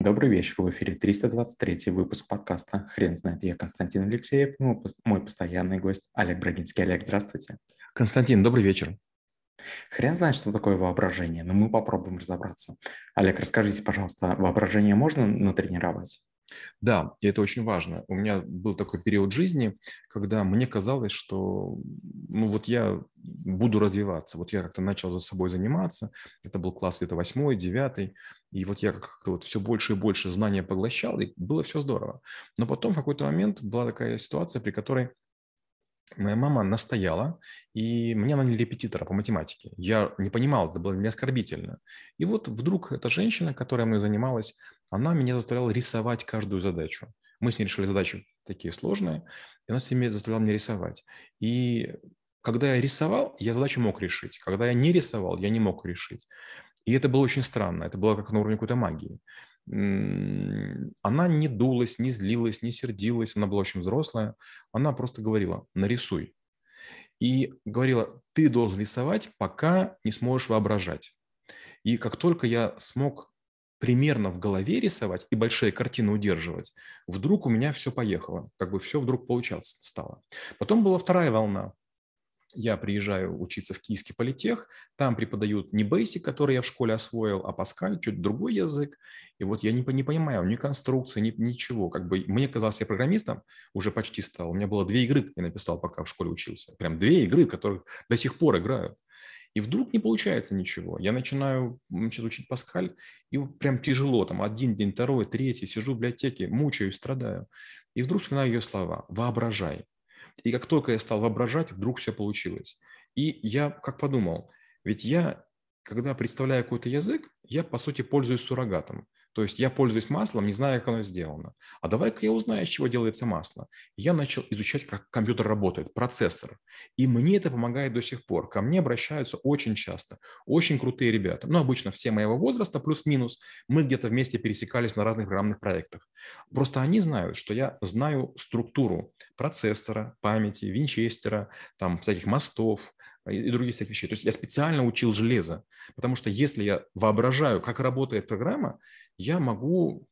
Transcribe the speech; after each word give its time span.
Добрый 0.00 0.30
вечер, 0.30 0.54
в 0.58 0.70
эфире 0.70 0.94
323 0.94 1.90
выпуск 1.90 2.28
подкаста 2.28 2.88
«Хрен 2.94 3.16
знает». 3.16 3.42
Я 3.42 3.56
Константин 3.56 4.04
Алексеев, 4.04 4.54
мой 4.60 5.20
постоянный 5.20 5.80
гость 5.80 6.08
Олег 6.14 6.38
Брагинский. 6.38 6.84
Олег, 6.84 7.02
здравствуйте. 7.02 7.58
Константин, 7.94 8.44
добрый 8.44 8.62
вечер. 8.62 8.96
Хрен 9.90 10.14
знает, 10.14 10.36
что 10.36 10.52
такое 10.52 10.76
воображение, 10.76 11.42
но 11.42 11.52
мы 11.52 11.68
попробуем 11.68 12.18
разобраться. 12.18 12.76
Олег, 13.16 13.40
расскажите, 13.40 13.82
пожалуйста, 13.82 14.36
воображение 14.38 14.94
можно 14.94 15.26
натренировать? 15.26 16.22
Да, 16.80 17.14
и 17.20 17.26
это 17.26 17.42
очень 17.42 17.64
важно. 17.64 18.04
У 18.08 18.14
меня 18.14 18.40
был 18.44 18.74
такой 18.74 19.02
период 19.02 19.32
жизни, 19.32 19.76
когда 20.08 20.44
мне 20.44 20.66
казалось, 20.66 21.12
что 21.12 21.76
ну 22.28 22.48
вот 22.48 22.66
я 22.66 23.00
буду 23.16 23.78
развиваться. 23.78 24.38
Вот 24.38 24.52
я 24.52 24.62
как-то 24.62 24.80
начал 24.80 25.12
за 25.12 25.18
собой 25.18 25.50
заниматься. 25.50 26.10
Это 26.42 26.58
был 26.58 26.72
класс 26.72 26.98
где-то 26.98 27.16
восьмой, 27.16 27.56
девятый. 27.56 28.14
И 28.52 28.64
вот 28.64 28.78
я 28.78 28.92
как-то 28.92 29.32
вот 29.32 29.44
все 29.44 29.60
больше 29.60 29.92
и 29.92 29.96
больше 29.96 30.30
знания 30.30 30.62
поглощал, 30.62 31.20
и 31.20 31.32
было 31.36 31.62
все 31.62 31.80
здорово. 31.80 32.20
Но 32.58 32.66
потом 32.66 32.92
в 32.92 32.96
какой-то 32.96 33.24
момент 33.24 33.62
была 33.62 33.86
такая 33.86 34.18
ситуация, 34.18 34.60
при 34.60 34.70
которой 34.70 35.10
моя 36.16 36.36
мама 36.36 36.62
настояла, 36.62 37.38
и 37.74 38.14
мне 38.14 38.36
наняли 38.36 38.56
репетитора 38.56 39.04
по 39.04 39.14
математике. 39.14 39.72
Я 39.76 40.14
не 40.18 40.30
понимал, 40.30 40.70
это 40.70 40.78
было 40.78 40.92
для 40.92 41.00
меня 41.00 41.10
оскорбительно. 41.10 41.78
И 42.16 42.24
вот 42.24 42.48
вдруг 42.48 42.92
эта 42.92 43.08
женщина, 43.08 43.54
которая 43.54 43.86
мной 43.86 44.00
занималась, 44.00 44.56
она 44.90 45.14
меня 45.14 45.36
заставляла 45.36 45.70
рисовать 45.70 46.24
каждую 46.24 46.60
задачу. 46.60 47.12
Мы 47.40 47.52
с 47.52 47.58
ней 47.58 47.66
решили 47.66 47.86
задачи 47.86 48.26
такие 48.46 48.72
сложные, 48.72 49.24
и 49.66 49.70
она 49.72 49.78
все 49.78 49.94
время 49.94 50.10
заставляла 50.10 50.42
меня 50.42 50.54
рисовать. 50.54 51.04
И 51.40 51.94
когда 52.42 52.74
я 52.74 52.80
рисовал, 52.80 53.36
я 53.38 53.54
задачу 53.54 53.80
мог 53.80 54.00
решить. 54.00 54.38
Когда 54.38 54.66
я 54.66 54.72
не 54.72 54.92
рисовал, 54.92 55.38
я 55.38 55.50
не 55.50 55.60
мог 55.60 55.84
решить. 55.84 56.26
И 56.84 56.92
это 56.92 57.08
было 57.08 57.20
очень 57.20 57.42
странно. 57.42 57.84
Это 57.84 57.98
было 57.98 58.16
как 58.16 58.32
на 58.32 58.40
уровне 58.40 58.56
какой-то 58.56 58.76
магии 58.76 59.20
она 59.70 61.28
не 61.28 61.48
дулась, 61.48 61.98
не 61.98 62.10
злилась, 62.10 62.62
не 62.62 62.72
сердилась, 62.72 63.36
она 63.36 63.46
была 63.46 63.60
очень 63.60 63.80
взрослая. 63.80 64.34
Она 64.72 64.92
просто 64.92 65.22
говорила, 65.22 65.66
нарисуй. 65.74 66.34
И 67.20 67.54
говорила, 67.64 68.22
ты 68.32 68.48
должен 68.48 68.78
рисовать, 68.78 69.30
пока 69.38 69.96
не 70.04 70.12
сможешь 70.12 70.48
воображать. 70.48 71.16
И 71.82 71.96
как 71.96 72.16
только 72.16 72.46
я 72.46 72.74
смог 72.78 73.32
примерно 73.78 74.30
в 74.30 74.38
голове 74.38 74.80
рисовать 74.80 75.26
и 75.30 75.36
большие 75.36 75.72
картины 75.72 76.12
удерживать, 76.12 76.72
вдруг 77.06 77.46
у 77.46 77.48
меня 77.48 77.72
все 77.72 77.92
поехало, 77.92 78.50
как 78.56 78.70
бы 78.70 78.80
все 78.80 79.00
вдруг 79.00 79.26
получаться 79.26 79.78
стало. 79.80 80.22
Потом 80.58 80.82
была 80.82 80.98
вторая 80.98 81.30
волна 81.30 81.72
я 82.54 82.76
приезжаю 82.76 83.40
учиться 83.40 83.74
в 83.74 83.80
Киевский 83.80 84.14
политех, 84.14 84.68
там 84.96 85.16
преподают 85.16 85.72
не 85.72 85.84
Basic, 85.84 86.20
который 86.20 86.54
я 86.54 86.62
в 86.62 86.66
школе 86.66 86.94
освоил, 86.94 87.46
а 87.46 87.52
Паскаль, 87.52 88.00
чуть 88.00 88.20
другой 88.20 88.54
язык. 88.54 88.96
И 89.38 89.44
вот 89.44 89.62
я 89.62 89.72
не, 89.72 89.84
не 89.92 90.02
понимаю 90.02 90.44
ни 90.46 90.56
конструкции, 90.56 91.20
ни, 91.20 91.32
ничего. 91.36 91.90
Как 91.90 92.08
бы 92.08 92.24
мне 92.26 92.48
казалось, 92.48 92.80
я 92.80 92.86
программистом 92.86 93.42
уже 93.72 93.90
почти 93.90 94.22
стал. 94.22 94.50
У 94.50 94.54
меня 94.54 94.66
было 94.66 94.84
две 94.86 95.04
игры, 95.04 95.32
я 95.36 95.42
написал, 95.42 95.80
пока 95.80 96.04
в 96.04 96.08
школе 96.08 96.30
учился. 96.30 96.74
Прям 96.78 96.98
две 96.98 97.24
игры, 97.24 97.44
в 97.44 97.48
которых 97.48 97.84
до 98.08 98.16
сих 98.16 98.36
пор 98.38 98.58
играю. 98.58 98.96
И 99.54 99.60
вдруг 99.60 99.92
не 99.92 99.98
получается 99.98 100.54
ничего. 100.54 100.98
Я 100.98 101.12
начинаю 101.12 101.80
значит, 101.90 102.24
учить 102.24 102.48
Паскаль, 102.48 102.94
и 103.30 103.38
прям 103.38 103.80
тяжело. 103.80 104.24
Там 104.24 104.42
один 104.42 104.76
день, 104.76 104.92
второй, 104.92 105.26
третий, 105.26 105.66
сижу 105.66 105.92
в 105.94 105.96
библиотеке, 105.96 106.48
мучаюсь, 106.48 106.96
страдаю. 106.96 107.46
И 107.94 108.02
вдруг 108.02 108.22
вспоминаю 108.22 108.52
ее 108.52 108.62
слова. 108.62 109.04
Воображай. 109.08 109.84
И 110.44 110.52
как 110.52 110.66
только 110.66 110.92
я 110.92 110.98
стал 110.98 111.20
воображать, 111.20 111.72
вдруг 111.72 111.98
все 111.98 112.12
получилось. 112.12 112.80
И 113.14 113.40
я 113.42 113.70
как 113.70 113.98
подумал, 113.98 114.50
ведь 114.84 115.04
я, 115.04 115.44
когда 115.82 116.14
представляю 116.14 116.64
какой-то 116.64 116.88
язык, 116.88 117.30
я, 117.42 117.64
по 117.64 117.78
сути, 117.78 118.02
пользуюсь 118.02 118.42
суррогатом. 118.42 119.08
То 119.38 119.44
есть 119.44 119.60
я 119.60 119.70
пользуюсь 119.70 120.10
маслом, 120.10 120.46
не 120.46 120.52
зная, 120.52 120.80
как 120.80 120.88
оно 120.88 121.02
сделано. 121.02 121.52
А 121.80 121.86
давай-ка 121.86 122.26
я 122.26 122.32
узнаю, 122.32 122.64
из 122.64 122.68
чего 122.68 122.88
делается 122.88 123.24
масло. 123.24 123.68
я 123.96 124.12
начал 124.12 124.42
изучать, 124.50 124.84
как 124.84 125.08
компьютер 125.10 125.46
работает, 125.46 125.94
процессор. 125.94 126.58
И 126.96 127.06
мне 127.06 127.36
это 127.36 127.48
помогает 127.48 127.92
до 127.92 128.02
сих 128.02 128.26
пор. 128.26 128.48
Ко 128.48 128.62
мне 128.62 128.80
обращаются 128.80 129.36
очень 129.36 129.76
часто. 129.76 130.18
Очень 130.44 130.80
крутые 130.80 131.12
ребята. 131.12 131.46
Ну, 131.46 131.60
обычно 131.60 131.92
все 131.92 132.10
моего 132.10 132.36
возраста, 132.36 132.80
плюс-минус. 132.80 133.38
Мы 133.68 133.84
где-то 133.84 134.08
вместе 134.08 134.38
пересекались 134.38 134.96
на 134.96 135.04
разных 135.04 135.28
программных 135.28 135.60
проектах. 135.60 136.08
Просто 136.52 136.82
они 136.82 136.98
знают, 136.98 137.36
что 137.36 137.54
я 137.54 137.78
знаю 137.80 138.34
структуру 138.36 139.12
процессора, 139.36 140.16
памяти, 140.20 140.64
винчестера, 140.64 141.48
там, 141.76 142.00
всяких 142.00 142.26
мостов, 142.26 142.92
и 143.30 143.50
других 143.50 143.74
всяких 143.74 143.90
вещей. 143.90 144.08
То 144.08 144.14
есть 144.14 144.24
я 144.24 144.32
специально 144.32 144.84
учил 144.84 145.12
железо, 145.12 145.64
потому 145.94 146.16
что 146.16 146.30
если 146.30 146.62
я 146.64 146.82
воображаю, 146.94 147.60
как 147.60 147.80
работает 147.80 148.26
программа, 148.26 148.78
я 149.18 149.38
могу 149.40 150.06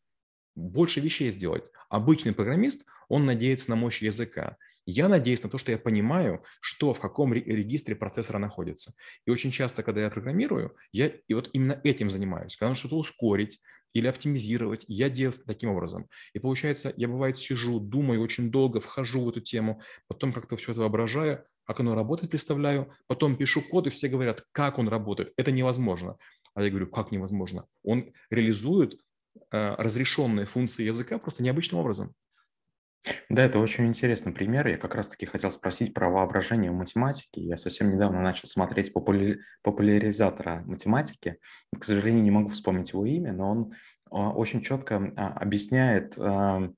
больше 0.55 1.01
вещей 1.01 1.31
сделать. 1.31 1.65
Обычный 1.89 2.33
программист, 2.33 2.87
он 3.09 3.25
надеется 3.25 3.71
на 3.71 3.77
мощь 3.77 4.03
языка. 4.03 4.57
Я 4.85 5.09
надеюсь 5.09 5.43
на 5.43 5.49
то, 5.49 5.59
что 5.59 5.73
я 5.73 5.79
понимаю, 5.79 6.45
что 6.61 6.95
в 6.95 7.01
каком 7.01 7.33
регистре 7.33 7.97
процессора 7.97 8.39
находится. 8.39 8.95
И 9.27 9.31
очень 9.31 9.51
часто, 9.51 9.83
когда 9.83 10.03
я 10.03 10.11
программирую, 10.11 10.77
я 10.93 11.09
и 11.09 11.35
вот 11.35 11.51
именно 11.53 11.81
этим 11.83 12.09
занимаюсь. 12.09 12.57
Когда 12.57 12.69
нужно 12.69 12.81
что-то 12.81 12.97
ускорить 12.99 13.61
или 13.93 14.07
оптимизировать, 14.07 14.85
я 14.89 15.11
делаю 15.11 15.39
таким 15.45 15.71
образом. 15.71 16.09
И 16.35 16.39
получается, 16.39 16.93
я 16.97 17.09
бывает 17.09 17.37
сижу, 17.37 17.81
думаю 17.81 18.21
очень 18.23 18.51
долго, 18.51 18.81
вхожу 18.81 19.25
в 19.25 19.29
эту 19.31 19.41
тему, 19.41 19.83
потом 20.07 20.33
как-то 20.33 20.57
все 20.57 20.73
это 20.73 20.83
воображаю, 20.83 21.45
как 21.65 21.81
оно 21.81 21.97
работает, 21.97 22.31
представляю, 22.31 22.93
потом 23.09 23.37
пишу 23.37 23.63
код, 23.63 23.89
и 23.89 23.91
все 23.91 24.09
говорят, 24.09 24.45
как 24.53 24.79
он 24.79 24.89
работает. 24.89 25.33
Это 25.37 25.51
невозможно. 25.51 26.17
А 26.57 26.63
я 26.63 26.71
говорю, 26.71 26.87
как 26.87 27.13
невозможно? 27.13 27.67
Он 27.85 28.13
реализует 28.31 28.99
э, 29.53 29.75
разрешенные 29.77 30.47
функции 30.47 30.85
языка 30.85 31.19
просто 31.19 31.43
необычным 31.43 31.79
образом. 31.79 32.15
Да, 33.29 33.45
это 33.45 33.59
очень 33.59 33.87
интересный 33.87 34.33
пример. 34.33 34.67
Я 34.67 34.79
как 34.79 34.95
раз-таки 34.95 35.27
хотел 35.27 35.51
спросить 35.51 35.93
про 35.93 36.09
воображение 36.09 36.71
в 36.71 36.75
математике. 36.75 37.43
Я 37.43 37.59
совсем 37.59 37.95
недавно 37.95 38.23
начал 38.23 38.49
смотреть 38.49 38.95
популя... 38.95 39.37
популяризатора 39.63 40.63
математики. 40.65 41.37
К 41.79 41.85
сожалению, 41.85 42.25
не 42.25 42.31
могу 42.31 42.49
вспомнить 42.49 42.93
его 42.93 43.05
имя, 43.05 43.35
но 43.35 43.51
он 43.51 43.73
а, 44.11 44.31
очень 44.31 44.63
четко 44.63 45.13
а, 45.15 45.35
объясняет 45.35 46.15
а, 46.19 46.71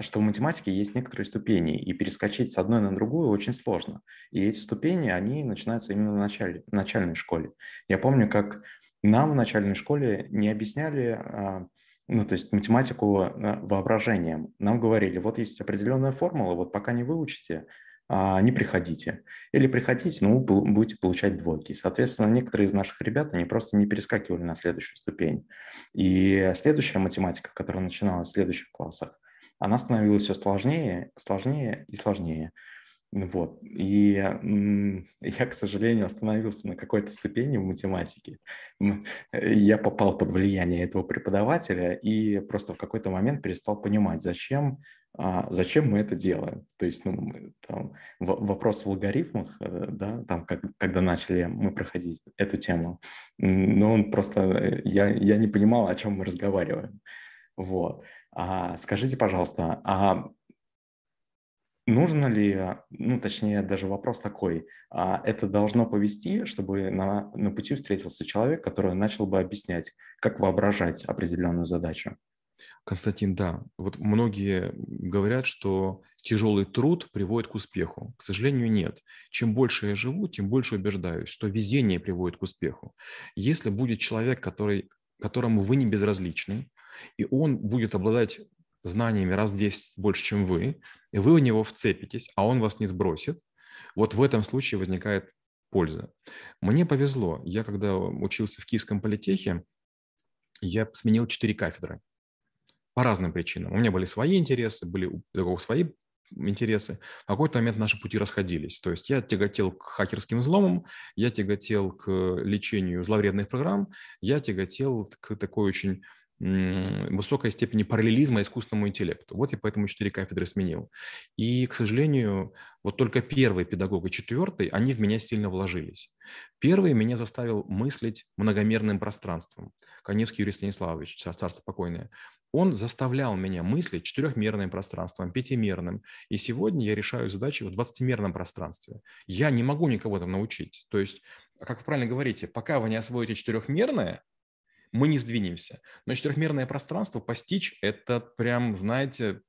что 0.00 0.18
в 0.18 0.22
математике 0.22 0.72
есть 0.72 0.94
некоторые 0.94 1.24
ступени, 1.24 1.78
и 1.78 1.94
перескочить 1.94 2.52
с 2.52 2.58
одной 2.58 2.82
на 2.82 2.94
другую 2.94 3.30
очень 3.30 3.54
сложно. 3.54 4.02
И 4.30 4.44
эти 4.44 4.58
ступени, 4.58 5.08
они 5.08 5.42
начинаются 5.42 5.94
именно 5.94 6.12
в, 6.12 6.16
начале, 6.16 6.64
в 6.66 6.72
начальной 6.72 7.14
школе. 7.14 7.50
Я 7.88 7.96
помню, 7.96 8.28
как 8.28 8.62
нам 9.04 9.32
в 9.32 9.34
начальной 9.34 9.74
школе 9.74 10.26
не 10.30 10.50
объясняли, 10.50 11.18
а, 11.18 11.66
ну, 12.08 12.24
то 12.24 12.32
есть 12.32 12.52
математику 12.52 13.20
а, 13.20 13.60
воображением. 13.62 14.54
Нам 14.58 14.80
говорили, 14.80 15.18
вот 15.18 15.38
есть 15.38 15.60
определенная 15.60 16.12
формула, 16.12 16.54
вот 16.54 16.72
пока 16.72 16.92
не 16.92 17.04
выучите, 17.04 17.66
не 18.10 18.52
приходите. 18.52 19.22
Или 19.52 19.66
приходите, 19.66 20.26
ну, 20.26 20.38
будете 20.38 20.98
получать 21.00 21.38
двойки. 21.38 21.72
Соответственно, 21.72 22.26
некоторые 22.26 22.66
из 22.66 22.74
наших 22.74 23.00
ребят, 23.00 23.34
они 23.34 23.46
просто 23.46 23.78
не 23.78 23.86
перескакивали 23.86 24.42
на 24.42 24.54
следующую 24.54 24.98
ступень. 24.98 25.48
И 25.94 26.52
следующая 26.54 26.98
математика, 26.98 27.50
которая 27.54 27.82
начиналась 27.82 28.28
в 28.28 28.32
следующих 28.32 28.70
классах, 28.72 29.18
она 29.58 29.78
становилась 29.78 30.24
все 30.24 30.34
сложнее, 30.34 31.12
сложнее 31.16 31.86
и 31.88 31.96
сложнее. 31.96 32.52
Вот. 33.14 33.62
И 33.62 34.14
я, 35.20 35.46
к 35.46 35.54
сожалению, 35.54 36.06
остановился 36.06 36.66
на 36.66 36.74
какой-то 36.74 37.12
ступени 37.12 37.58
в 37.58 37.64
математике. 37.64 38.38
Я 39.32 39.78
попал 39.78 40.18
под 40.18 40.32
влияние 40.32 40.82
этого 40.82 41.04
преподавателя 41.04 41.92
и 41.92 42.40
просто 42.40 42.74
в 42.74 42.76
какой-то 42.76 43.10
момент 43.10 43.40
перестал 43.40 43.80
понимать, 43.80 44.20
зачем, 44.20 44.78
а, 45.16 45.46
зачем 45.50 45.90
мы 45.90 46.00
это 46.00 46.16
делаем. 46.16 46.66
То 46.76 46.86
есть 46.86 47.04
ну, 47.04 47.32
там, 47.68 47.92
вопрос 48.18 48.84
в 48.84 48.88
алгоритмах, 48.88 49.56
э, 49.60 49.86
да, 49.90 50.24
там, 50.24 50.44
как, 50.44 50.62
когда 50.78 51.00
начали 51.00 51.44
мы 51.44 51.70
проходить 51.70 52.20
эту 52.36 52.56
тему, 52.56 53.00
но 53.38 53.94
он 53.94 54.10
просто, 54.10 54.40
э, 54.40 54.80
я, 54.84 55.08
я 55.08 55.36
не 55.36 55.46
понимал, 55.46 55.86
о 55.86 55.94
чем 55.94 56.14
мы 56.14 56.24
разговариваем. 56.24 56.98
Вот. 57.56 58.02
А, 58.32 58.76
скажите, 58.76 59.16
пожалуйста, 59.16 59.80
а 59.84 60.30
нужно 61.86 62.26
ли, 62.26 62.76
ну, 62.90 63.18
точнее, 63.18 63.62
даже 63.62 63.86
вопрос 63.86 64.20
такой, 64.20 64.66
а 64.90 65.20
это 65.24 65.48
должно 65.48 65.86
повести, 65.86 66.44
чтобы 66.44 66.90
на, 66.90 67.30
на 67.34 67.50
пути 67.50 67.74
встретился 67.74 68.24
человек, 68.24 68.62
который 68.62 68.94
начал 68.94 69.26
бы 69.26 69.38
объяснять, 69.38 69.92
как 70.20 70.40
воображать 70.40 71.04
определенную 71.04 71.64
задачу? 71.64 72.16
Константин, 72.84 73.34
да. 73.34 73.62
Вот 73.78 73.98
многие 73.98 74.72
говорят, 74.76 75.46
что 75.46 76.02
тяжелый 76.22 76.64
труд 76.64 77.10
приводит 77.12 77.50
к 77.50 77.54
успеху. 77.54 78.14
К 78.16 78.22
сожалению, 78.22 78.70
нет. 78.70 79.02
Чем 79.30 79.54
больше 79.54 79.88
я 79.88 79.96
живу, 79.96 80.28
тем 80.28 80.48
больше 80.48 80.76
убеждаюсь, 80.76 81.28
что 81.28 81.46
везение 81.46 82.00
приводит 82.00 82.38
к 82.38 82.42
успеху. 82.42 82.94
Если 83.36 83.70
будет 83.70 84.00
человек, 84.00 84.40
который, 84.40 84.88
которому 85.20 85.60
вы 85.60 85.76
не 85.76 85.86
безразличны, 85.86 86.70
и 87.18 87.26
он 87.30 87.58
будет 87.58 87.94
обладать 87.94 88.40
знаниями 88.84 89.32
раз 89.32 89.50
в 89.50 89.58
10 89.58 89.94
больше, 89.96 90.22
чем 90.22 90.46
вы, 90.46 90.80
и 91.12 91.18
вы 91.18 91.32
у 91.32 91.38
него 91.38 91.64
вцепитесь, 91.64 92.30
а 92.36 92.46
он 92.46 92.60
вас 92.60 92.78
не 92.80 92.86
сбросит, 92.86 93.40
вот 93.96 94.14
в 94.14 94.22
этом 94.22 94.42
случае 94.42 94.78
возникает 94.78 95.30
польза. 95.70 96.12
Мне 96.60 96.86
повезло. 96.86 97.40
Я 97.44 97.64
когда 97.64 97.96
учился 97.96 98.62
в 98.62 98.66
Киевском 98.66 99.00
политехе, 99.00 99.64
я 100.60 100.88
сменил 100.94 101.26
четыре 101.26 101.54
кафедры. 101.54 102.00
по 102.94 103.02
разным 103.02 103.32
причинам. 103.32 103.72
У 103.72 103.76
меня 103.76 103.90
были 103.90 104.04
свои 104.04 104.38
интересы, 104.38 104.86
были 104.86 105.06
у 105.06 105.22
педагогов 105.32 105.60
свои 105.60 105.86
интересы. 106.36 107.00
В 107.24 107.26
какой-то 107.26 107.58
момент 107.58 107.76
наши 107.76 108.00
пути 108.00 108.18
расходились. 108.18 108.80
То 108.80 108.90
есть 108.90 109.10
я 109.10 109.20
тяготел 109.20 109.72
к 109.72 109.82
хакерским 109.82 110.40
взломам, 110.40 110.86
я 111.16 111.30
тяготел 111.30 111.90
к 111.90 112.10
лечению 112.42 113.02
зловредных 113.02 113.48
программ, 113.48 113.88
я 114.20 114.40
тяготел 114.40 115.12
к 115.20 115.36
такой 115.36 115.68
очень 115.68 116.02
высокой 116.44 117.50
степени 117.50 117.84
параллелизма 117.84 118.42
искусственному 118.42 118.88
интеллекту. 118.88 119.34
Вот 119.36 119.52
я 119.52 119.58
поэтому 119.58 119.88
четыре 119.88 120.10
кафедры 120.10 120.44
сменил. 120.44 120.90
И, 121.36 121.66
к 121.66 121.72
сожалению, 121.72 122.54
вот 122.82 122.98
только 122.98 123.22
первый 123.22 123.64
педагог 123.64 124.06
и 124.06 124.10
четвертый, 124.10 124.66
они 124.66 124.92
в 124.92 125.00
меня 125.00 125.18
сильно 125.18 125.48
вложились. 125.48 126.12
Первый 126.58 126.92
меня 126.92 127.16
заставил 127.16 127.64
мыслить 127.66 128.26
многомерным 128.36 128.98
пространством. 128.98 129.72
Коневский 130.02 130.42
Юрий 130.42 130.52
Станиславович, 130.52 131.16
царство 131.16 131.62
покойное. 131.64 132.10
Он 132.52 132.74
заставлял 132.74 133.34
меня 133.36 133.62
мыслить 133.62 134.04
четырехмерным 134.04 134.70
пространством, 134.70 135.32
пятимерным. 135.32 136.02
И 136.28 136.36
сегодня 136.36 136.86
я 136.86 136.94
решаю 136.94 137.30
задачи 137.30 137.64
в 137.64 137.70
двадцатимерном 137.70 138.34
пространстве. 138.34 139.00
Я 139.26 139.50
не 139.50 139.62
могу 139.62 139.88
никого 139.88 140.18
там 140.18 140.32
научить. 140.32 140.86
То 140.90 140.98
есть, 140.98 141.22
как 141.58 141.78
вы 141.78 141.84
правильно 141.84 142.08
говорите, 142.08 142.46
пока 142.46 142.80
вы 142.80 142.90
не 142.90 142.96
освоите 142.96 143.34
четырехмерное, 143.34 144.22
мы 144.94 145.08
не 145.08 145.18
сдвинемся. 145.18 145.80
Но 146.06 146.14
четырехмерное 146.14 146.66
пространство 146.66 147.18
постичь– 147.18 147.76
это 147.82 148.20
прям, 148.20 148.76
знаете, 148.76 149.40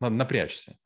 надо 0.00 0.14
напрячься. 0.14 0.78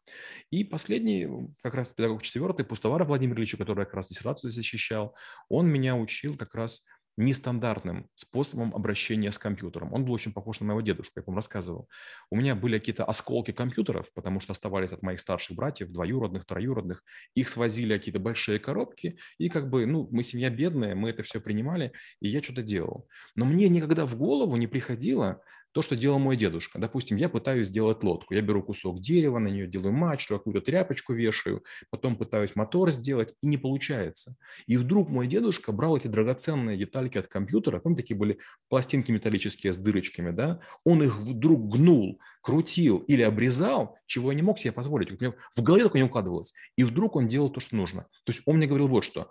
И 0.50 0.64
последний, 0.64 1.29
как 1.62 1.75
раз 1.75 1.91
педагог 1.91 2.23
четвертый, 2.23 2.64
Пустовара 2.64 3.05
Владимир 3.05 3.37
Ильич, 3.37 3.56
который 3.56 3.85
как 3.85 3.94
раз 3.94 4.08
диссертацию 4.08 4.50
защищал, 4.50 5.14
он 5.50 5.69
меня 5.69 5.97
учил 5.97 6.35
как 6.37 6.55
раз 6.55 6.87
нестандартным 7.16 8.08
способом 8.14 8.74
обращения 8.74 9.32
с 9.32 9.38
компьютером. 9.38 9.92
Он 9.92 10.04
был 10.04 10.12
очень 10.12 10.32
похож 10.32 10.60
на 10.60 10.66
моего 10.66 10.80
дедушку, 10.80 11.20
я 11.20 11.24
вам 11.26 11.36
рассказывал. 11.36 11.88
У 12.30 12.36
меня 12.36 12.54
были 12.54 12.78
какие-то 12.78 13.04
осколки 13.04 13.50
компьютеров, 13.50 14.12
потому 14.14 14.40
что 14.40 14.52
оставались 14.52 14.92
от 14.92 15.02
моих 15.02 15.20
старших 15.20 15.56
братьев, 15.56 15.90
двоюродных, 15.90 16.44
троюродных. 16.46 17.02
Их 17.34 17.48
свозили 17.48 17.96
какие-то 17.96 18.20
большие 18.20 18.58
коробки, 18.58 19.18
и 19.38 19.48
как 19.48 19.68
бы, 19.68 19.86
ну, 19.86 20.08
мы 20.10 20.22
семья 20.22 20.50
бедная, 20.50 20.94
мы 20.94 21.10
это 21.10 21.22
все 21.22 21.40
принимали, 21.40 21.92
и 22.20 22.28
я 22.28 22.42
что-то 22.42 22.62
делал. 22.62 23.08
Но 23.36 23.44
мне 23.44 23.68
никогда 23.68 24.06
в 24.06 24.16
голову 24.16 24.56
не 24.56 24.66
приходило 24.66 25.42
то, 25.72 25.82
что 25.82 25.96
делал 25.96 26.19
мой 26.19 26.37
дедушка. 26.37 26.78
Допустим, 26.78 27.17
я 27.17 27.28
пытаюсь 27.28 27.69
сделать 27.69 28.02
лодку. 28.02 28.34
Я 28.34 28.43
беру 28.43 28.62
кусок 28.62 29.00
дерева, 29.00 29.38
на 29.38 29.49
нее 29.49 29.67
делаю 29.67 29.93
мачту, 29.93 30.37
какую-то 30.37 30.61
тряпочку 30.61 31.12
вешаю, 31.12 31.64
потом 31.90 32.17
пытаюсь 32.17 32.56
мотор 32.56 32.90
сделать, 32.90 33.34
и 33.43 33.46
не 33.46 33.56
получается. 33.56 34.37
И 34.67 34.76
вдруг 34.76 35.08
мой 35.08 35.26
дедушка 35.26 35.72
брал 35.72 35.96
эти 35.96 36.06
драгоценные 36.06 36.76
детальки 36.76 37.19
от 37.19 37.26
компьютера, 37.28 37.81
помните, 37.81 38.02
такие 38.02 38.17
были 38.17 38.38
пластинки 38.69 39.12
металлические 39.12 39.72
с 39.72 39.76
дырочками, 39.76 40.31
да? 40.31 40.61
Он 40.84 41.02
их 41.02 41.19
вдруг 41.19 41.69
гнул, 41.69 42.20
крутил 42.43 42.99
или 42.99 43.23
обрезал, 43.23 43.96
чего 44.06 44.32
я 44.32 44.37
не 44.37 44.43
мог 44.43 44.58
себе 44.58 44.73
позволить. 44.73 45.11
В 45.11 45.62
голове 45.62 45.84
только 45.84 45.99
не 45.99 46.05
укладывалось. 46.05 46.52
И 46.76 46.84
вдруг 46.84 47.16
он 47.16 47.28
делал 47.28 47.50
то, 47.50 47.61
что 47.61 47.76
нужно. 47.76 48.02
То 48.25 48.32
есть 48.32 48.43
он 48.46 48.56
мне 48.56 48.66
говорил 48.66 48.88
вот 48.88 49.05
что 49.05 49.31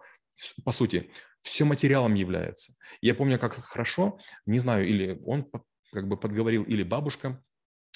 по 0.63 0.71
сути, 0.71 1.11
все 1.41 1.65
материалом 1.65 2.13
является. 2.13 2.73
Я 3.01 3.15
помню, 3.15 3.39
как 3.39 3.53
хорошо, 3.55 4.19
не 4.45 4.59
знаю, 4.59 4.87
или 4.87 5.21
он 5.25 5.49
как 5.91 6.07
бы 6.07 6.17
подговорил 6.17 6.63
или 6.63 6.83
бабушка 6.83 7.43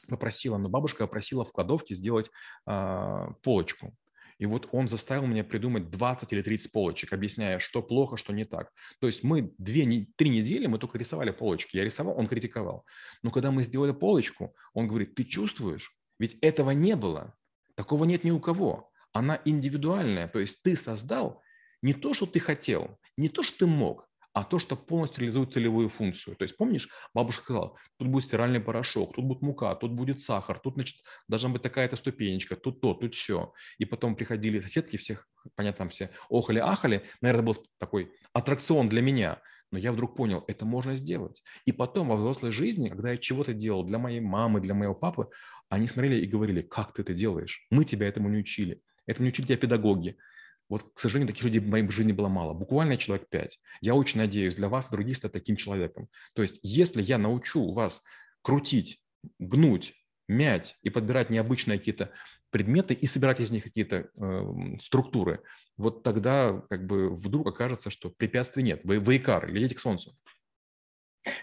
попросила, 0.07 0.57
но 0.57 0.69
бабушка 0.69 1.05
попросила 1.05 1.45
в 1.45 1.51
кладовке 1.51 1.95
сделать 1.95 2.29
э, 2.67 3.27
полочку. 3.41 3.95
И 4.39 4.45
вот 4.45 4.67
он 4.71 4.89
заставил 4.89 5.25
меня 5.25 5.43
придумать 5.43 5.89
20 5.89 6.33
или 6.33 6.41
30 6.41 6.71
полочек, 6.71 7.13
объясняя, 7.13 7.59
что 7.59 7.81
плохо, 7.81 8.17
что 8.17 8.33
не 8.33 8.45
так. 8.45 8.71
То 8.99 9.07
есть 9.07 9.23
мы 9.23 9.53
две, 9.57 10.07
три 10.15 10.29
недели, 10.29 10.65
мы 10.65 10.79
только 10.79 10.97
рисовали 10.97 11.31
полочки. 11.31 11.77
Я 11.77 11.83
рисовал, 11.83 12.17
он 12.17 12.27
критиковал. 12.27 12.85
Но 13.21 13.31
когда 13.31 13.51
мы 13.51 13.63
сделали 13.63 13.91
полочку, 13.91 14.55
он 14.73 14.87
говорит, 14.87 15.15
ты 15.15 15.23
чувствуешь? 15.23 15.95
Ведь 16.19 16.37
этого 16.41 16.71
не 16.71 16.95
было. 16.95 17.35
Такого 17.75 18.05
нет 18.05 18.23
ни 18.23 18.31
у 18.31 18.39
кого. 18.39 18.91
Она 19.11 19.39
индивидуальная. 19.45 20.27
То 20.27 20.39
есть 20.39 20.63
ты 20.63 20.75
создал 20.75 21.41
не 21.81 21.93
то, 21.93 22.13
что 22.13 22.25
ты 22.25 22.39
хотел, 22.39 22.99
не 23.17 23.29
то, 23.29 23.43
что 23.43 23.59
ты 23.59 23.65
мог, 23.67 24.07
а 24.33 24.43
то, 24.43 24.59
что 24.59 24.75
полностью 24.75 25.21
реализует 25.21 25.53
целевую 25.53 25.89
функцию. 25.89 26.35
То 26.35 26.43
есть, 26.43 26.57
помнишь, 26.57 26.89
бабушка 27.13 27.43
сказала, 27.43 27.75
тут 27.97 28.07
будет 28.07 28.25
стиральный 28.25 28.59
порошок, 28.59 29.15
тут 29.15 29.25
будет 29.25 29.41
мука, 29.41 29.73
тут 29.75 29.91
будет 29.93 30.21
сахар, 30.21 30.59
тут, 30.59 30.73
значит, 30.73 30.97
должна 31.27 31.49
быть 31.49 31.61
такая-то 31.61 31.95
ступенечка, 31.95 32.55
тут 32.55 32.81
то, 32.81 32.93
тут 32.95 33.13
все. 33.13 33.53
И 33.77 33.85
потом 33.85 34.15
приходили 34.15 34.59
соседки, 34.59 34.97
всех, 34.97 35.27
понятно, 35.55 35.77
там 35.79 35.89
все 35.89 36.09
охали-ахали. 36.29 37.03
Наверное, 37.21 37.45
был 37.45 37.55
такой 37.77 38.11
аттракцион 38.33 38.89
для 38.89 39.01
меня. 39.01 39.39
Но 39.71 39.79
я 39.79 39.91
вдруг 39.91 40.15
понял, 40.15 40.43
это 40.47 40.65
можно 40.65 40.95
сделать. 40.95 41.43
И 41.65 41.71
потом 41.71 42.09
во 42.09 42.15
взрослой 42.15 42.51
жизни, 42.51 42.89
когда 42.89 43.11
я 43.11 43.17
чего-то 43.17 43.53
делал 43.53 43.83
для 43.83 43.97
моей 43.97 44.19
мамы, 44.19 44.61
для 44.61 44.75
моего 44.75 44.93
папы, 44.93 45.29
они 45.69 45.87
смотрели 45.87 46.23
и 46.23 46.27
говорили, 46.27 46.61
как 46.61 46.93
ты 46.93 47.01
это 47.01 47.15
делаешь? 47.15 47.65
Мы 47.71 47.83
тебя 47.83 48.07
этому 48.07 48.29
не 48.29 48.37
учили. 48.37 48.81
Этому 49.07 49.25
не 49.25 49.29
учили 49.31 49.47
тебя 49.47 49.57
педагоги. 49.57 50.17
Вот, 50.69 50.93
к 50.93 50.99
сожалению, 50.99 51.33
таких 51.33 51.45
людей 51.45 51.59
в 51.59 51.67
моей 51.67 51.87
жизни 51.89 52.11
было 52.11 52.29
мало. 52.29 52.53
Буквально 52.53 52.97
человек 52.97 53.27
пять. 53.29 53.59
Я 53.81 53.95
очень 53.95 54.19
надеюсь 54.19 54.55
для 54.55 54.69
вас, 54.69 54.89
других, 54.89 55.17
стать 55.17 55.31
таким 55.31 55.55
человеком. 55.55 56.07
То 56.35 56.41
есть, 56.41 56.59
если 56.63 57.01
я 57.01 57.17
научу 57.17 57.71
вас 57.71 58.03
крутить, 58.41 59.01
гнуть, 59.39 59.93
мять 60.27 60.77
и 60.81 60.89
подбирать 60.89 61.29
необычные 61.29 61.77
какие-то 61.77 62.11
предметы 62.49 62.93
и 62.93 63.05
собирать 63.05 63.39
из 63.39 63.51
них 63.51 63.63
какие-то 63.63 64.09
э, 64.15 64.77
структуры, 64.79 65.41
вот 65.77 66.03
тогда 66.03 66.61
как 66.69 66.85
бы 66.85 67.09
вдруг 67.09 67.47
окажется, 67.47 67.89
что 67.89 68.09
препятствий 68.09 68.63
нет. 68.63 68.81
Вы, 68.83 69.17
икар, 69.17 69.47
летите 69.47 69.75
к 69.75 69.79
солнцу. 69.79 70.15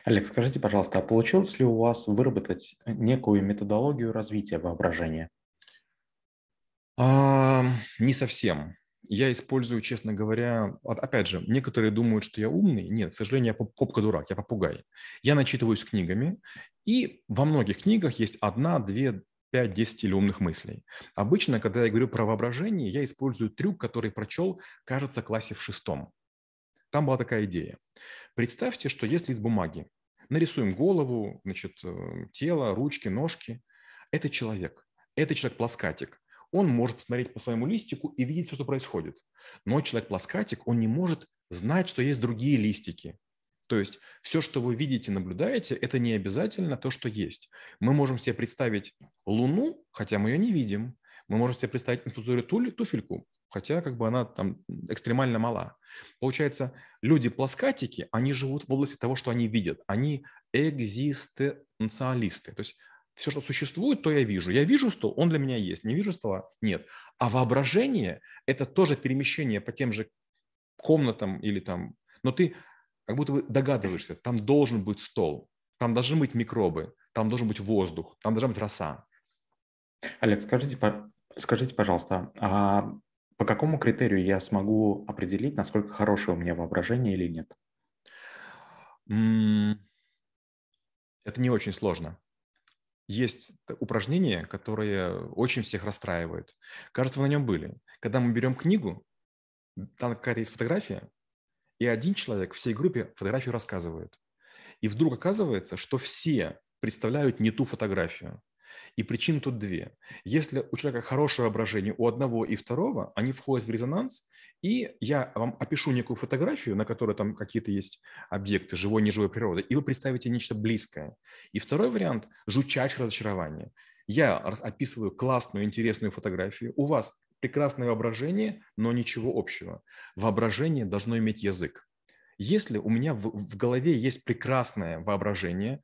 Олег, 0.05 0.27
скажите, 0.27 0.61
пожалуйста, 0.61 0.99
а 0.99 1.03
получилось 1.03 1.59
ли 1.59 1.65
у 1.65 1.77
вас 1.79 2.07
выработать 2.07 2.77
некую 2.87 3.43
методологию 3.43 4.13
развития 4.13 4.59
воображения? 4.59 5.31
А, 6.99 7.65
не 7.99 8.13
совсем 8.13 8.77
я 9.13 9.33
использую, 9.33 9.81
честно 9.81 10.15
говоря, 10.15 10.79
опять 10.85 11.27
же, 11.27 11.43
некоторые 11.49 11.91
думают, 11.91 12.23
что 12.23 12.41
я 12.41 12.49
умный. 12.49 12.89
Нет, 12.89 13.13
к 13.13 13.17
сожалению, 13.17 13.57
я 13.59 13.65
попка-дурак, 13.65 14.31
я 14.31 14.37
попугай. 14.37 14.85
Я 15.23 15.35
начитываюсь 15.35 15.85
книгами, 15.85 16.39
и 16.87 17.21
во 17.27 17.45
многих 17.45 17.83
книгах 17.83 18.21
есть 18.21 18.37
одна, 18.41 18.79
две, 18.79 19.23
пять, 19.51 19.73
десять 19.73 20.05
или 20.05 20.13
умных 20.13 20.39
мыслей. 20.39 20.85
Обычно, 21.17 21.59
когда 21.59 21.83
я 21.83 21.91
говорю 21.91 22.07
про 22.07 22.25
воображение, 22.25 22.89
я 22.89 23.05
использую 23.05 23.51
трюк, 23.51 23.81
который 23.81 24.13
прочел, 24.13 24.61
кажется, 24.85 25.23
классе 25.23 25.57
в 25.57 25.61
шестом. 25.61 26.13
Там 26.91 27.07
была 27.07 27.19
такая 27.19 27.47
идея. 27.47 27.79
Представьте, 28.35 28.89
что 28.89 29.07
если 29.07 29.33
из 29.33 29.41
бумаги 29.41 29.89
нарисуем 30.29 30.73
голову, 30.73 31.41
значит, 31.45 31.73
э, 31.83 32.27
тело, 32.31 32.77
ручки, 32.77 33.09
ножки, 33.09 33.61
это 34.13 34.31
человек. 34.31 34.87
Это 35.17 35.35
человек-плоскатик 35.35 36.20
он 36.53 36.69
может 36.69 36.97
посмотреть 36.97 37.33
по 37.33 37.39
своему 37.39 37.67
листику 37.67 38.09
и 38.17 38.25
видеть 38.25 38.47
все, 38.47 38.57
что 38.57 38.65
происходит. 38.65 39.17
Но 39.65 39.81
человек-плоскатик, 39.81 40.67
он 40.67 40.81
не 40.81 40.89
может 40.89 41.29
знать, 41.51 41.89
что 41.89 42.03
есть 42.03 42.21
другие 42.21 42.57
листики. 42.57 43.17
То 43.67 43.79
есть 43.79 44.01
все, 44.21 44.41
что 44.41 44.61
вы 44.61 44.75
видите, 44.75 45.13
наблюдаете, 45.13 45.77
это 45.77 46.01
не 46.01 46.15
обязательно 46.15 46.77
то, 46.77 46.91
что 46.91 47.09
есть. 47.09 47.51
Мы 47.79 47.93
можем 47.93 48.19
себе 48.19 48.35
представить 48.35 48.97
Луну, 49.27 49.85
хотя 49.93 50.19
мы 50.19 50.31
ее 50.31 50.39
не 50.39 50.51
видим. 50.51 50.97
Мы 51.29 51.39
можем 51.39 51.57
себе 51.57 51.69
представить 51.69 52.05
инфузорию 52.05 52.43
туфельку, 52.43 53.29
хотя 53.49 53.81
как 53.81 53.97
бы 53.97 54.09
она 54.09 54.25
там 54.25 54.65
экстремально 54.89 55.39
мала. 55.39 55.77
Получается, 56.19 56.75
люди-плоскатики, 57.01 58.09
они 58.11 58.33
живут 58.33 58.65
в 58.65 58.73
области 58.73 58.97
того, 58.97 59.15
что 59.15 59.31
они 59.31 59.47
видят. 59.47 59.81
Они 59.87 60.27
экзистенциалисты. 60.53 62.53
То 62.53 62.63
есть 62.63 62.77
все, 63.21 63.31
что 63.31 63.43
существует, 63.43 64.01
то 64.01 64.11
я 64.11 64.25
вижу. 64.25 64.51
Я 64.51 64.65
вижу 64.65 64.91
стол, 64.91 65.13
он 65.15 65.29
для 65.29 65.39
меня 65.39 65.57
есть. 65.57 65.85
Не 65.85 65.95
вижу 65.95 66.11
стола? 66.11 66.49
Нет. 66.63 66.87
А 67.19 67.29
воображение– 67.29 68.23
это 68.47 68.65
тоже 68.65 68.97
перемещение 68.97 69.61
по 69.61 69.73
тем 69.73 69.93
же 69.93 70.09
комнатам 70.79 71.39
или 71.41 71.61
там… 71.61 71.95
Но 72.23 72.33
ты 72.33 72.57
как 73.05 73.17
будто 73.17 73.33
бы 73.33 73.43
догадываешься, 73.43 74.15
там 74.15 74.39
должен 74.39 74.83
быть 74.83 75.01
стол, 75.01 75.51
там 75.79 75.93
должны 75.93 76.17
быть 76.17 76.33
микробы, 76.33 76.95
там 77.13 77.29
должен 77.29 77.47
быть 77.47 77.61
воздух, 77.61 78.17
там 78.23 78.33
должна 78.33 78.49
быть 78.49 78.59
роса. 78.59 79.05
Олег, 80.21 80.41
скажите, 80.41 80.79
скажите, 81.37 81.75
пожалуйста, 81.75 82.33
а 82.39 82.91
по 83.37 83.45
какому 83.45 83.79
критерию 83.79 84.25
я 84.25 84.41
смогу 84.41 85.05
определить, 85.07 85.57
насколько 85.57 85.93
хорошее 85.93 86.39
у 86.39 86.41
меня 86.41 86.55
воображение 86.55 87.13
или 87.13 87.29
нет? 87.29 87.53
Это 91.27 91.39
не 91.39 91.51
очень 91.51 91.75
сложно 91.75 92.19
есть 93.11 93.53
упражнение, 93.81 94.47
которое 94.47 95.15
очень 95.31 95.63
всех 95.63 95.85
расстраивает. 95.85 96.57
Кажется, 96.93 97.19
вы 97.19 97.27
на 97.27 97.33
нем 97.33 97.45
были. 97.45 97.75
Когда 97.99 98.21
мы 98.21 98.33
берем 98.33 98.55
книгу, 98.55 99.05
там 99.99 100.15
какая-то 100.15 100.41
есть 100.41 100.53
фотография, 100.53 101.11
и 101.81 101.87
один 101.87 102.15
человек 102.15 102.55
всей 102.55 102.73
группе 102.73 103.13
фотографию 103.17 103.53
рассказывает. 103.53 104.17
И 104.81 104.87
вдруг 104.87 105.15
оказывается, 105.15 105.77
что 105.77 105.99
все 105.99 106.61
представляют 106.79 107.41
не 107.41 107.51
ту 107.51 107.65
фотографию. 107.65 108.41
И 108.95 109.03
причин 109.03 109.41
тут 109.41 109.59
две. 109.59 109.97
Если 110.23 110.65
у 110.71 110.77
человека 110.77 111.05
хорошее 111.05 111.49
воображение 111.49 111.95
у 111.99 112.07
одного 112.07 112.45
и 112.45 112.55
второго, 112.55 113.13
они 113.17 113.33
входят 113.33 113.67
в 113.67 113.71
резонанс, 113.71 114.31
И 114.63 114.95
я 115.01 115.33
вам 115.35 115.57
опишу 115.59 115.91
некую 115.91 116.17
фотографию, 116.17 116.77
на 116.77 116.85
которой 116.85 117.17
там 117.17 117.35
какие-то 117.35 117.71
есть 117.71 118.01
объекты 118.29 118.77
живой, 118.77 119.03
неживой 119.03 119.31
природы, 119.31 119.63
и 119.63 119.75
вы 119.75 119.83
представите 119.83 120.29
нечто 120.29 120.55
близкое. 120.55 121.17
И 121.53 121.59
второй 121.59 121.91
вариант– 121.91 122.29
жучачь 122.47 122.99
разочарование. 122.99 123.71
Я 124.07 124.37
описываю 124.37 125.13
классную, 125.13 125.65
интересную 125.65 126.11
фотографию. 126.11 126.73
У 126.77 126.87
вас 126.87 127.23
прекрасное 127.41 127.89
воображение, 127.89 128.63
но 128.77 128.93
ничего 128.93 129.39
общего. 129.39 129.83
Воображение 130.15 130.85
должно 130.85 131.17
иметь 131.19 131.43
язык. 131.43 131.87
Если 132.37 132.79
у 132.79 132.89
меня 132.89 133.15
в, 133.15 133.31
в 133.31 133.57
голове 133.57 133.97
есть 133.99 134.25
прекрасное 134.25 134.99
воображение, 135.01 135.81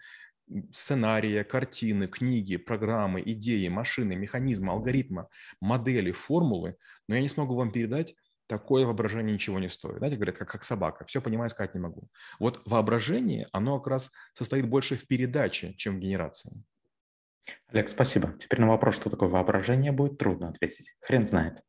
сценария, 0.73 1.45
картины, 1.45 2.07
книги, 2.07 2.57
программы, 2.57 3.23
идеи, 3.25 3.69
машины, 3.69 4.17
механизмы, 4.17 4.73
алгоритмы, 4.73 5.27
модели, 5.61 6.13
формулы, 6.13 6.77
но 7.09 7.17
я 7.17 7.21
не 7.21 7.29
смогу 7.29 7.55
вам 7.55 7.73
передать 7.73 8.15
такое 8.47 8.85
воображение 8.85 9.35
ничего 9.35 9.59
не 9.59 9.69
стоит. 9.69 9.99
Знаете, 9.99 10.17
говорят, 10.17 10.39
как, 10.39 10.51
как 10.51 10.65
собака, 10.65 11.05
все 11.05 11.21
понимаю, 11.21 11.51
сказать 11.51 11.75
не 11.75 11.81
могу. 11.81 12.09
Вот 12.39 12.63
воображение, 12.67 13.49
оно 13.53 13.79
как 13.79 13.89
раз 13.89 14.13
состоит 14.35 14.69
больше 14.69 14.97
в 14.97 15.07
передаче, 15.07 15.75
чем 15.75 15.97
в 15.97 16.01
генерации. 16.01 16.63
Олег, 17.69 17.89
спасибо. 17.89 18.35
Теперь 18.39 18.61
на 18.61 18.69
вопрос, 18.69 18.97
что 18.97 19.11
такое 19.11 19.29
воображение, 19.29 19.93
будет 19.93 20.19
трудно 20.19 20.49
ответить. 20.49 20.95
Хрен 21.01 21.27
знает. 21.27 21.63